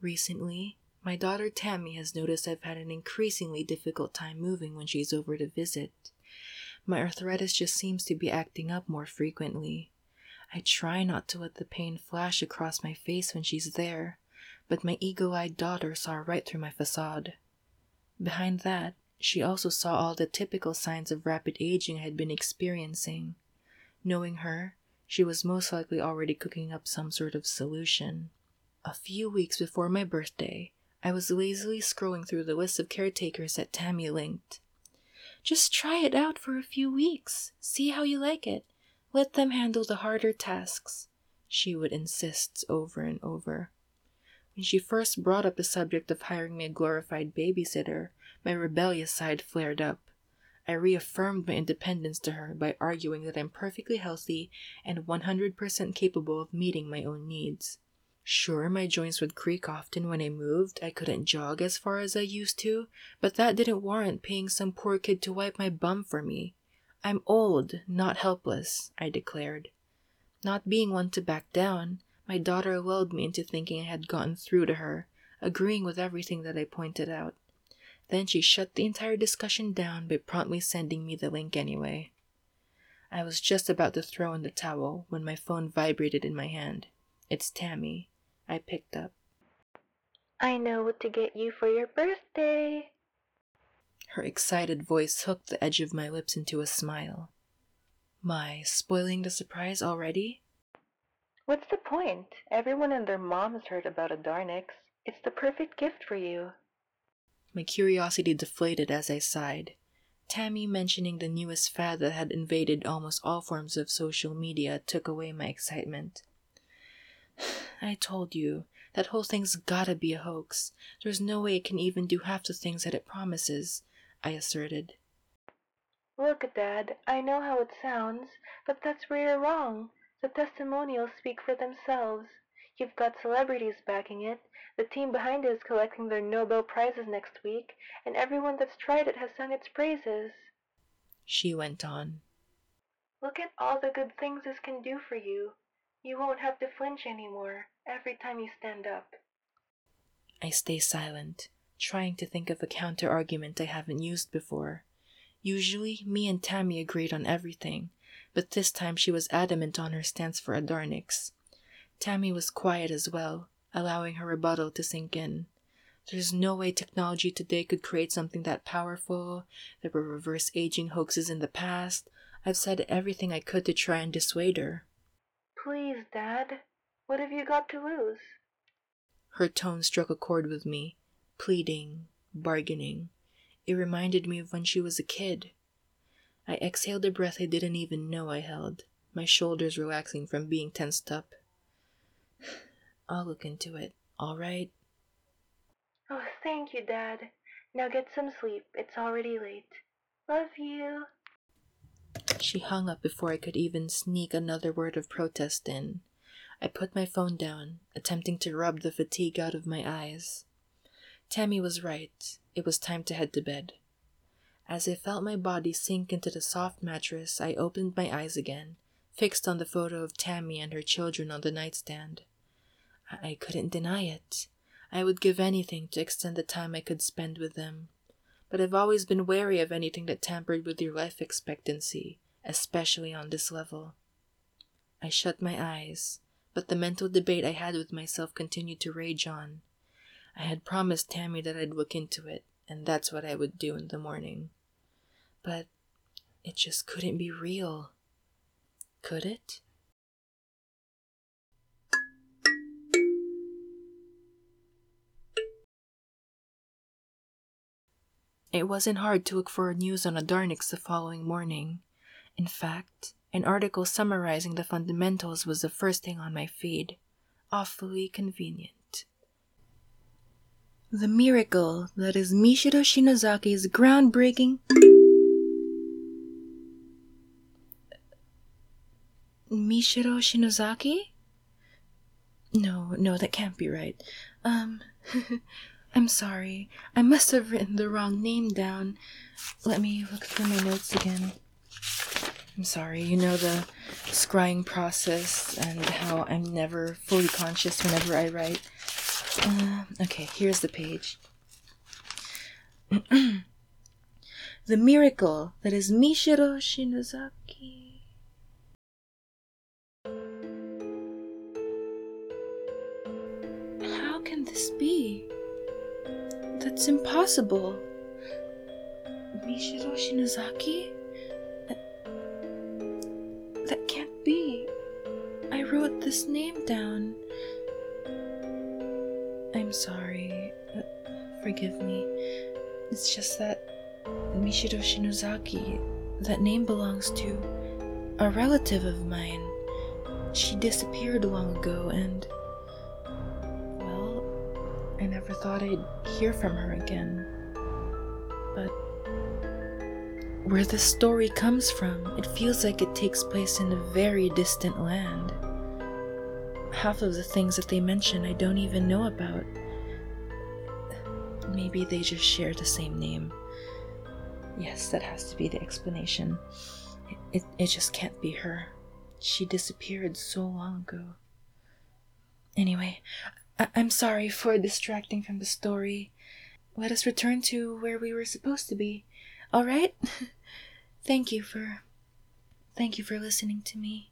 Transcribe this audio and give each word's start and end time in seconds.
Recently, 0.00 0.76
my 1.02 1.16
daughter 1.16 1.48
Tamy 1.48 1.94
has 1.94 2.14
noticed 2.14 2.46
I've 2.46 2.62
had 2.62 2.76
an 2.76 2.90
increasingly 2.90 3.64
difficult 3.64 4.12
time 4.12 4.40
moving 4.40 4.74
when 4.74 4.86
she's 4.86 5.12
over 5.12 5.36
to 5.36 5.48
visit. 5.48 5.92
My 6.84 7.00
arthritis 7.00 7.52
just 7.52 7.74
seems 7.74 8.04
to 8.04 8.14
be 8.14 8.30
acting 8.30 8.70
up 8.70 8.88
more 8.88 9.06
frequently. 9.06 9.90
I 10.52 10.60
try 10.64 11.02
not 11.02 11.28
to 11.28 11.38
let 11.38 11.54
the 11.56 11.64
pain 11.64 11.98
flash 11.98 12.42
across 12.42 12.84
my 12.84 12.94
face 12.94 13.34
when 13.34 13.42
she's 13.42 13.72
there, 13.72 14.18
but 14.68 14.84
my 14.84 14.96
eagle 15.00 15.32
eyed 15.34 15.56
daughter 15.56 15.94
saw 15.94 16.22
right 16.26 16.44
through 16.46 16.60
my 16.60 16.70
facade. 16.70 17.34
Behind 18.22 18.60
that, 18.60 18.94
she 19.18 19.42
also 19.42 19.68
saw 19.68 19.96
all 19.96 20.14
the 20.14 20.26
typical 20.26 20.74
signs 20.74 21.10
of 21.10 21.26
rapid 21.26 21.56
aging 21.58 21.98
I 21.98 22.02
had 22.02 22.16
been 22.16 22.30
experiencing. 22.30 23.34
Knowing 24.04 24.36
her, 24.36 24.76
she 25.06 25.24
was 25.24 25.44
most 25.44 25.72
likely 25.72 26.00
already 26.00 26.34
cooking 26.34 26.72
up 26.72 26.86
some 26.86 27.10
sort 27.10 27.34
of 27.34 27.46
solution. 27.46 28.30
A 28.88 28.94
few 28.94 29.28
weeks 29.28 29.58
before 29.58 29.88
my 29.88 30.04
birthday, 30.04 30.70
I 31.02 31.10
was 31.10 31.28
lazily 31.32 31.80
scrolling 31.80 32.24
through 32.24 32.44
the 32.44 32.54
list 32.54 32.78
of 32.78 32.88
caretakers 32.88 33.56
that 33.56 33.72
Tamy 33.72 34.10
linked. 34.10 34.60
Just 35.42 35.74
try 35.74 35.96
it 35.96 36.14
out 36.14 36.38
for 36.38 36.56
a 36.56 36.62
few 36.62 36.92
weeks. 36.92 37.50
See 37.58 37.88
how 37.88 38.04
you 38.04 38.20
like 38.20 38.46
it. 38.46 38.64
Let 39.12 39.32
them 39.32 39.50
handle 39.50 39.82
the 39.84 39.96
harder 39.96 40.32
tasks, 40.32 41.08
she 41.48 41.74
would 41.74 41.90
insist 41.90 42.64
over 42.68 43.00
and 43.00 43.18
over. 43.24 43.72
When 44.54 44.62
she 44.62 44.78
first 44.78 45.20
brought 45.20 45.44
up 45.44 45.56
the 45.56 45.64
subject 45.64 46.12
of 46.12 46.22
hiring 46.22 46.56
me 46.56 46.66
a 46.66 46.68
glorified 46.68 47.34
babysitter, 47.34 48.10
my 48.44 48.52
rebellious 48.52 49.10
side 49.10 49.42
flared 49.42 49.82
up. 49.82 49.98
I 50.68 50.74
reaffirmed 50.74 51.48
my 51.48 51.54
independence 51.54 52.20
to 52.20 52.32
her 52.32 52.54
by 52.54 52.76
arguing 52.80 53.24
that 53.24 53.36
I'm 53.36 53.50
perfectly 53.50 53.96
healthy 53.96 54.48
and 54.84 55.00
100% 55.00 55.94
capable 55.96 56.40
of 56.40 56.54
meeting 56.54 56.88
my 56.88 57.02
own 57.02 57.26
needs. 57.26 57.78
Sure, 58.28 58.68
my 58.68 58.88
joints 58.88 59.20
would 59.20 59.36
creak 59.36 59.68
often 59.68 60.08
when 60.08 60.20
I 60.20 60.30
moved. 60.30 60.80
I 60.82 60.90
couldn't 60.90 61.26
jog 61.26 61.62
as 61.62 61.78
far 61.78 62.00
as 62.00 62.16
I 62.16 62.22
used 62.22 62.58
to, 62.58 62.88
but 63.20 63.36
that 63.36 63.54
didn't 63.54 63.82
warrant 63.82 64.22
paying 64.22 64.48
some 64.48 64.72
poor 64.72 64.98
kid 64.98 65.22
to 65.22 65.32
wipe 65.32 65.60
my 65.60 65.70
bum 65.70 66.02
for 66.02 66.22
me. 66.22 66.52
I'm 67.04 67.22
old, 67.24 67.82
not 67.86 68.16
helpless, 68.16 68.90
I 68.98 69.10
declared. 69.10 69.68
Not 70.42 70.68
being 70.68 70.90
one 70.90 71.10
to 71.10 71.20
back 71.20 71.52
down, 71.52 72.00
my 72.26 72.36
daughter 72.36 72.80
lulled 72.80 73.12
me 73.12 73.26
into 73.26 73.44
thinking 73.44 73.82
I 73.82 73.84
had 73.84 74.08
gotten 74.08 74.34
through 74.34 74.66
to 74.66 74.74
her, 74.74 75.06
agreeing 75.40 75.84
with 75.84 75.96
everything 75.96 76.42
that 76.42 76.58
I 76.58 76.64
pointed 76.64 77.08
out. 77.08 77.36
Then 78.08 78.26
she 78.26 78.40
shut 78.40 78.74
the 78.74 78.86
entire 78.86 79.16
discussion 79.16 79.72
down 79.72 80.08
by 80.08 80.16
promptly 80.16 80.58
sending 80.58 81.06
me 81.06 81.14
the 81.14 81.30
link 81.30 81.56
anyway. 81.56 82.10
I 83.12 83.22
was 83.22 83.40
just 83.40 83.70
about 83.70 83.94
to 83.94 84.02
throw 84.02 84.32
in 84.32 84.42
the 84.42 84.50
towel 84.50 85.06
when 85.10 85.22
my 85.22 85.36
phone 85.36 85.68
vibrated 85.68 86.24
in 86.24 86.34
my 86.34 86.48
hand. 86.48 86.88
It's 87.30 87.50
Tamy. 87.50 88.08
I 88.48 88.58
picked 88.58 88.96
up. 88.96 89.12
I 90.40 90.58
know 90.58 90.82
what 90.82 91.00
to 91.00 91.08
get 91.08 91.34
you 91.34 91.50
for 91.50 91.68
your 91.68 91.86
birthday. 91.86 92.90
Her 94.14 94.22
excited 94.22 94.82
voice 94.82 95.22
hooked 95.22 95.48
the 95.48 95.62
edge 95.62 95.80
of 95.80 95.94
my 95.94 96.08
lips 96.08 96.36
into 96.36 96.60
a 96.60 96.66
smile. 96.66 97.30
My, 98.22 98.62
spoiling 98.64 99.22
the 99.22 99.30
surprise 99.30 99.82
already? 99.82 100.42
What's 101.46 101.66
the 101.70 101.76
point? 101.76 102.26
Everyone 102.50 102.92
and 102.92 103.06
their 103.06 103.18
mom 103.18 103.52
has 103.52 103.62
heard 103.68 103.86
about 103.86 104.10
Adarnix. 104.10 104.64
It's 105.04 105.16
the 105.24 105.30
perfect 105.30 105.78
gift 105.78 106.02
for 106.06 106.16
you. 106.16 106.52
My 107.54 107.62
curiosity 107.62 108.34
deflated 108.34 108.90
as 108.90 109.08
I 109.08 109.18
sighed. 109.18 109.74
Tamy 110.28 110.66
mentioning 110.66 111.18
the 111.18 111.28
newest 111.28 111.72
fad 111.72 112.00
that 112.00 112.10
had 112.10 112.32
invaded 112.32 112.84
almost 112.84 113.20
all 113.22 113.40
forms 113.40 113.76
of 113.76 113.90
social 113.90 114.34
media 114.34 114.80
took 114.86 115.06
away 115.06 115.32
my 115.32 115.46
excitement. 115.46 116.22
I 117.82 117.94
told 117.94 118.34
you, 118.34 118.64
that 118.94 119.08
whole 119.08 119.24
thing's 119.24 119.56
gotta 119.56 119.94
be 119.94 120.12
a 120.12 120.18
hoax. 120.18 120.72
There's 121.02 121.20
no 121.20 121.40
way 121.40 121.56
it 121.56 121.64
can 121.64 121.78
even 121.78 122.06
do 122.06 122.18
half 122.20 122.44
the 122.44 122.54
things 122.54 122.84
that 122.84 122.94
it 122.94 123.04
promises, 123.04 123.82
I 124.24 124.30
asserted. 124.30 124.94
Look, 126.18 126.44
Dad, 126.54 126.96
I 127.06 127.20
know 127.20 127.40
how 127.40 127.60
it 127.60 127.68
sounds, 127.82 128.28
but 128.66 128.78
that's 128.82 129.10
where 129.10 129.28
you're 129.28 129.40
wrong. 129.40 129.90
The 130.22 130.28
testimonials 130.28 131.10
speak 131.18 131.42
for 131.42 131.54
themselves. 131.54 132.26
You've 132.78 132.96
got 132.96 133.20
celebrities 133.20 133.76
backing 133.86 134.22
it, 134.22 134.40
the 134.76 134.84
team 134.84 135.10
behind 135.10 135.44
it 135.44 135.52
is 135.52 135.62
collecting 135.62 136.08
their 136.08 136.20
Nobel 136.20 136.62
Prizes 136.62 137.06
next 137.08 137.42
week, 137.42 137.72
and 138.04 138.14
everyone 138.14 138.56
that's 138.58 138.76
tried 138.76 139.08
it 139.08 139.16
has 139.16 139.30
sung 139.36 139.50
its 139.50 139.68
praises. 139.68 140.32
She 141.24 141.54
went 141.54 141.84
on. 141.84 142.20
Look 143.22 143.38
at 143.40 143.52
all 143.58 143.80
the 143.80 143.90
good 143.94 144.16
things 144.18 144.42
this 144.44 144.58
can 144.60 144.82
do 144.82 144.98
for 144.98 145.16
you. 145.16 145.52
You 146.06 146.20
won't 146.20 146.38
have 146.38 146.60
to 146.60 146.68
flinch 146.78 147.00
anymore 147.04 147.66
every 147.84 148.16
time 148.22 148.38
you 148.38 148.48
stand 148.60 148.86
up. 148.86 149.16
I 150.40 150.50
stay 150.50 150.78
silent, 150.78 151.48
trying 151.80 152.14
to 152.14 152.26
think 152.26 152.48
of 152.48 152.62
a 152.62 152.68
counter 152.68 153.10
argument 153.10 153.60
I 153.60 153.64
haven't 153.64 154.04
used 154.04 154.30
before. 154.30 154.84
Usually, 155.42 156.04
me 156.06 156.28
and 156.28 156.40
Tamy 156.40 156.78
agreed 156.78 157.12
on 157.12 157.26
everything, 157.26 157.90
but 158.34 158.52
this 158.52 158.70
time 158.70 158.94
she 158.94 159.10
was 159.10 159.26
adamant 159.32 159.80
on 159.80 159.90
her 159.90 160.04
stance 160.04 160.38
for 160.38 160.54
Adarnix. 160.54 161.32
Tamy 161.98 162.32
was 162.32 162.50
quiet 162.50 162.92
as 162.92 163.10
well, 163.10 163.48
allowing 163.74 164.14
her 164.14 164.26
rebuttal 164.26 164.70
to 164.70 164.84
sink 164.84 165.16
in. 165.16 165.46
There's 166.12 166.32
no 166.32 166.54
way 166.54 166.70
technology 166.70 167.32
today 167.32 167.64
could 167.64 167.82
create 167.82 168.12
something 168.12 168.44
that 168.44 168.64
powerful. 168.64 169.44
There 169.82 169.90
were 169.92 170.04
reverse 170.04 170.52
aging 170.54 170.90
hoaxes 170.90 171.28
in 171.28 171.40
the 171.40 171.48
past. 171.48 172.08
I've 172.44 172.56
said 172.56 172.86
everything 172.88 173.32
I 173.32 173.40
could 173.40 173.64
to 173.64 173.72
try 173.72 173.98
and 173.98 174.12
dissuade 174.12 174.56
her. 174.56 174.85
Please, 175.66 176.04
Dad. 176.12 176.60
What 177.08 177.18
have 177.18 177.32
you 177.32 177.44
got 177.44 177.68
to 177.70 177.82
lose? 177.82 178.20
Her 179.30 179.48
tone 179.48 179.82
struck 179.82 180.10
a 180.10 180.14
chord 180.14 180.46
with 180.46 180.64
me, 180.64 180.96
pleading, 181.38 182.06
bargaining. 182.32 183.08
It 183.66 183.74
reminded 183.74 184.28
me 184.28 184.38
of 184.38 184.52
when 184.52 184.62
she 184.62 184.80
was 184.80 185.00
a 185.00 185.02
kid. 185.02 185.50
I 186.46 186.54
exhaled 186.62 187.04
a 187.04 187.10
breath 187.10 187.38
I 187.40 187.46
didn't 187.46 187.74
even 187.74 188.08
know 188.08 188.30
I 188.30 188.42
held, 188.42 188.84
my 189.12 189.24
shoulders 189.24 189.76
relaxing 189.76 190.28
from 190.28 190.46
being 190.46 190.70
tensed 190.70 191.10
up. 191.10 191.34
I'll 193.08 193.24
look 193.24 193.44
into 193.44 193.74
it, 193.74 193.92
all 194.20 194.38
right? 194.38 194.70
Oh, 196.08 196.22
thank 196.44 196.74
you, 196.74 196.86
Dad. 196.86 197.18
Now 197.74 197.88
get 197.88 198.06
some 198.14 198.30
sleep. 198.30 198.66
It's 198.76 198.96
already 198.96 199.40
late. 199.40 199.72
Love 200.28 200.50
you. 200.58 201.06
She 202.40 202.58
hung 202.58 202.88
up 202.88 203.02
before 203.02 203.32
I 203.32 203.38
could 203.38 203.56
even 203.56 203.88
sneak 203.88 204.32
another 204.32 204.72
word 204.72 204.96
of 204.96 205.08
protest 205.08 205.68
in. 205.68 206.00
I 206.60 206.68
put 206.68 206.94
my 206.94 207.04
phone 207.04 207.36
down, 207.36 207.80
attempting 207.94 208.38
to 208.38 208.56
rub 208.56 208.80
the 208.80 208.92
fatigue 208.92 209.38
out 209.38 209.54
of 209.54 209.66
my 209.66 209.82
eyes. 209.86 210.44
Tamy 211.28 211.60
was 211.60 211.82
right. 211.82 212.38
It 212.54 212.64
was 212.64 212.78
time 212.78 213.04
to 213.04 213.14
head 213.14 213.32
to 213.34 213.42
bed. 213.42 213.72
As 214.68 214.88
I 214.88 214.94
felt 214.94 215.22
my 215.22 215.36
body 215.36 215.72
sink 215.72 216.12
into 216.12 216.30
the 216.30 216.40
soft 216.40 216.82
mattress, 216.82 217.40
I 217.40 217.54
opened 217.54 217.94
my 217.96 218.10
eyes 218.10 218.36
again, 218.36 218.76
fixed 219.12 219.46
on 219.46 219.58
the 219.58 219.64
photo 219.64 220.02
of 220.02 220.16
Tamy 220.16 220.60
and 220.60 220.72
her 220.72 220.82
children 220.82 221.30
on 221.30 221.42
the 221.42 221.52
nightstand. 221.52 222.22
I, 223.10 223.30
I 223.30 223.34
couldn't 223.34 223.70
deny 223.70 224.02
it. 224.02 224.48
I 224.90 225.04
would 225.04 225.20
give 225.20 225.38
anything 225.38 225.88
to 225.88 226.00
extend 226.00 226.36
the 226.36 226.42
time 226.42 226.74
I 226.74 226.80
could 226.80 227.02
spend 227.02 227.38
with 227.38 227.54
them. 227.54 227.88
But 228.50 228.60
I've 228.60 228.74
always 228.74 229.04
been 229.04 229.26
wary 229.26 229.60
of 229.60 229.72
anything 229.72 230.06
that 230.06 230.22
tampered 230.22 230.64
with 230.64 230.80
your 230.80 230.94
life 230.94 231.20
expectancy, 231.20 232.18
especially 232.46 233.12
on 233.12 233.30
this 233.30 233.50
level. 233.50 233.94
I 235.02 235.08
shut 235.08 235.42
my 235.42 235.60
eyes, 235.60 236.20
but 236.54 236.68
the 236.68 236.76
mental 236.76 237.08
debate 237.08 237.44
I 237.44 237.52
had 237.52 237.74
with 237.74 237.92
myself 237.92 238.34
continued 238.34 238.80
to 238.80 238.92
rage 238.92 239.26
on. 239.26 239.60
I 240.36 240.42
had 240.42 240.64
promised 240.64 241.10
Tamy 241.10 241.42
that 241.42 241.56
I'd 241.56 241.74
look 241.74 241.94
into 241.94 242.26
it, 242.28 242.44
and 242.68 242.86
that's 242.86 243.12
what 243.12 243.24
I 243.24 243.34
would 243.34 243.58
do 243.58 243.74
in 243.74 243.88
the 243.88 243.98
morning. 243.98 244.50
But 245.42 245.66
it 246.44 246.56
just 246.56 246.86
couldn't 246.86 247.18
be 247.18 247.30
real. 247.30 247.90
Could 249.02 249.24
it? 249.24 249.60
It 258.52 258.68
wasn't 258.68 258.98
hard 258.98 259.26
to 259.26 259.36
look 259.36 259.50
for 259.50 259.74
news 259.74 260.06
on 260.06 260.14
Adarnix 260.14 260.70
the 260.70 260.78
following 260.78 261.24
morning. 261.24 261.80
In 262.38 262.46
fact, 262.46 263.14
an 263.32 263.44
article 263.44 263.84
summarizing 263.84 264.54
the 264.54 264.64
fundamentals 264.64 265.46
was 265.46 265.62
the 265.62 265.68
first 265.68 266.04
thing 266.04 266.18
on 266.18 266.34
my 266.34 266.46
feed. 266.46 266.96
Awfully 267.50 268.08
convenient. 268.08 269.04
The 270.90 271.08
miracle 271.08 271.88
that 271.96 272.16
is 272.16 272.32
Michiro 272.32 272.82
Shinozaki's 272.82 273.66
groundbreaking. 273.68 274.58
Michiro 279.50 280.18
Shinozaki? 280.20 281.12
No, 282.52 282.94
no, 282.98 283.16
that 283.16 283.32
can't 283.32 283.56
be 283.56 283.68
right. 283.68 284.00
Um, 284.44 284.80
I'm 285.94 286.08
sorry. 286.08 286.68
I 286.94 287.02
must 287.02 287.30
have 287.30 287.50
written 287.50 287.76
the 287.76 287.88
wrong 287.88 288.22
name 288.22 288.48
down. 288.48 288.98
Let 289.64 289.80
me 289.80 290.04
look 290.10 290.24
through 290.24 290.48
my 290.48 290.62
notes 290.62 290.94
again. 290.94 291.32
I'm 292.56 292.64
sorry, 292.64 293.02
you 293.02 293.18
know 293.18 293.36
the 293.36 293.66
scrying 294.06 294.64
process 294.64 295.58
and 295.58 295.84
how 295.84 296.24
I'm 296.26 296.42
never 296.42 296.94
fully 296.94 297.28
conscious 297.28 297.84
whenever 297.84 298.16
I 298.16 298.28
write. 298.28 298.62
Uh, 299.42 299.84
okay, 300.00 300.26
here's 300.34 300.60
the 300.60 300.68
page. 300.68 301.18
the 303.10 303.42
miracle 304.68 305.52
that 305.62 305.74
is 305.74 305.92
Mishiro 305.92 306.56
Shinozaki. 306.56 308.00
How 313.82 314.22
can 314.22 314.46
this 314.46 314.70
be? 314.70 315.28
That's 316.60 316.88
impossible. 316.88 317.78
Mishiro 319.44 319.92
Shinozaki? 319.94 320.95
Wrote 325.70 326.00
this 326.00 326.26
name 326.26 326.64
down. 326.64 327.14
I'm 329.54 329.72
sorry. 329.72 330.52
Forgive 331.42 331.80
me. 331.82 332.04
It's 332.90 333.14
just 333.14 333.38
that 333.38 333.68
Mishiro 334.36 334.80
Shinozaki, 334.80 335.80
that 336.20 336.40
name 336.40 336.64
belongs 336.64 337.10
to 337.12 337.36
a 338.18 338.30
relative 338.30 338.84
of 338.84 339.06
mine. 339.06 339.42
She 340.32 340.56
disappeared 340.56 341.24
long 341.24 341.56
ago 341.56 341.88
and. 341.88 342.26
Well, 343.78 344.96
I 345.00 345.06
never 345.06 345.32
thought 345.34 345.62
I'd 345.62 345.84
hear 346.18 346.32
from 346.32 346.54
her 346.54 346.72
again. 346.72 347.26
But. 348.54 348.70
Where 350.44 350.64
this 350.64 350.84
story 350.84 351.28
comes 351.28 351.72
from, 351.72 352.06
it 352.18 352.26
feels 352.26 352.62
like 352.62 352.80
it 352.80 352.94
takes 352.94 353.24
place 353.24 353.58
in 353.58 353.72
a 353.72 353.82
very 353.92 354.28
distant 354.30 354.80
land. 354.80 355.32
Half 356.76 357.00
of 357.00 357.14
the 357.14 357.22
things 357.22 357.56
that 357.56 357.68
they 357.68 357.80
mention 357.80 358.26
I 358.26 358.34
don't 358.34 358.58
even 358.58 358.86
know 358.86 359.06
about. 359.06 359.44
Maybe 361.54 361.86
they 361.86 362.00
just 362.00 362.22
share 362.22 362.52
the 362.52 362.66
same 362.66 362.98
name. 362.98 363.32
Yes, 364.58 364.90
that 364.90 365.02
has 365.02 365.30
to 365.30 365.36
be 365.38 365.48
the 365.48 365.60
explanation. 365.62 366.38
It, 367.08 367.16
it, 367.32 367.44
it 367.58 367.66
just 367.68 367.94
can't 367.94 368.20
be 368.20 368.32
her. 368.32 368.66
She 369.20 369.46
disappeared 369.46 370.18
so 370.18 370.42
long 370.42 370.84
ago. 370.86 371.04
Anyway, 372.58 373.00
I- 373.58 373.68
I'm 373.74 373.88
sorry 373.88 374.28
for 374.28 374.58
distracting 374.58 375.22
from 375.22 375.38
the 375.38 375.46
story. 375.46 376.12
Let 376.76 376.92
us 376.92 377.06
return 377.06 377.40
to 377.42 377.78
where 377.80 377.98
we 377.98 378.12
were 378.12 378.26
supposed 378.26 378.68
to 378.68 378.74
be. 378.74 379.06
All 379.50 379.64
right? 379.64 379.94
thank 381.06 381.32
you 381.32 381.42
for 381.42 381.84
thank 382.76 382.98
you 382.98 383.04
for 383.04 383.18
listening 383.18 383.62
to 383.64 383.78
me. 383.78 384.10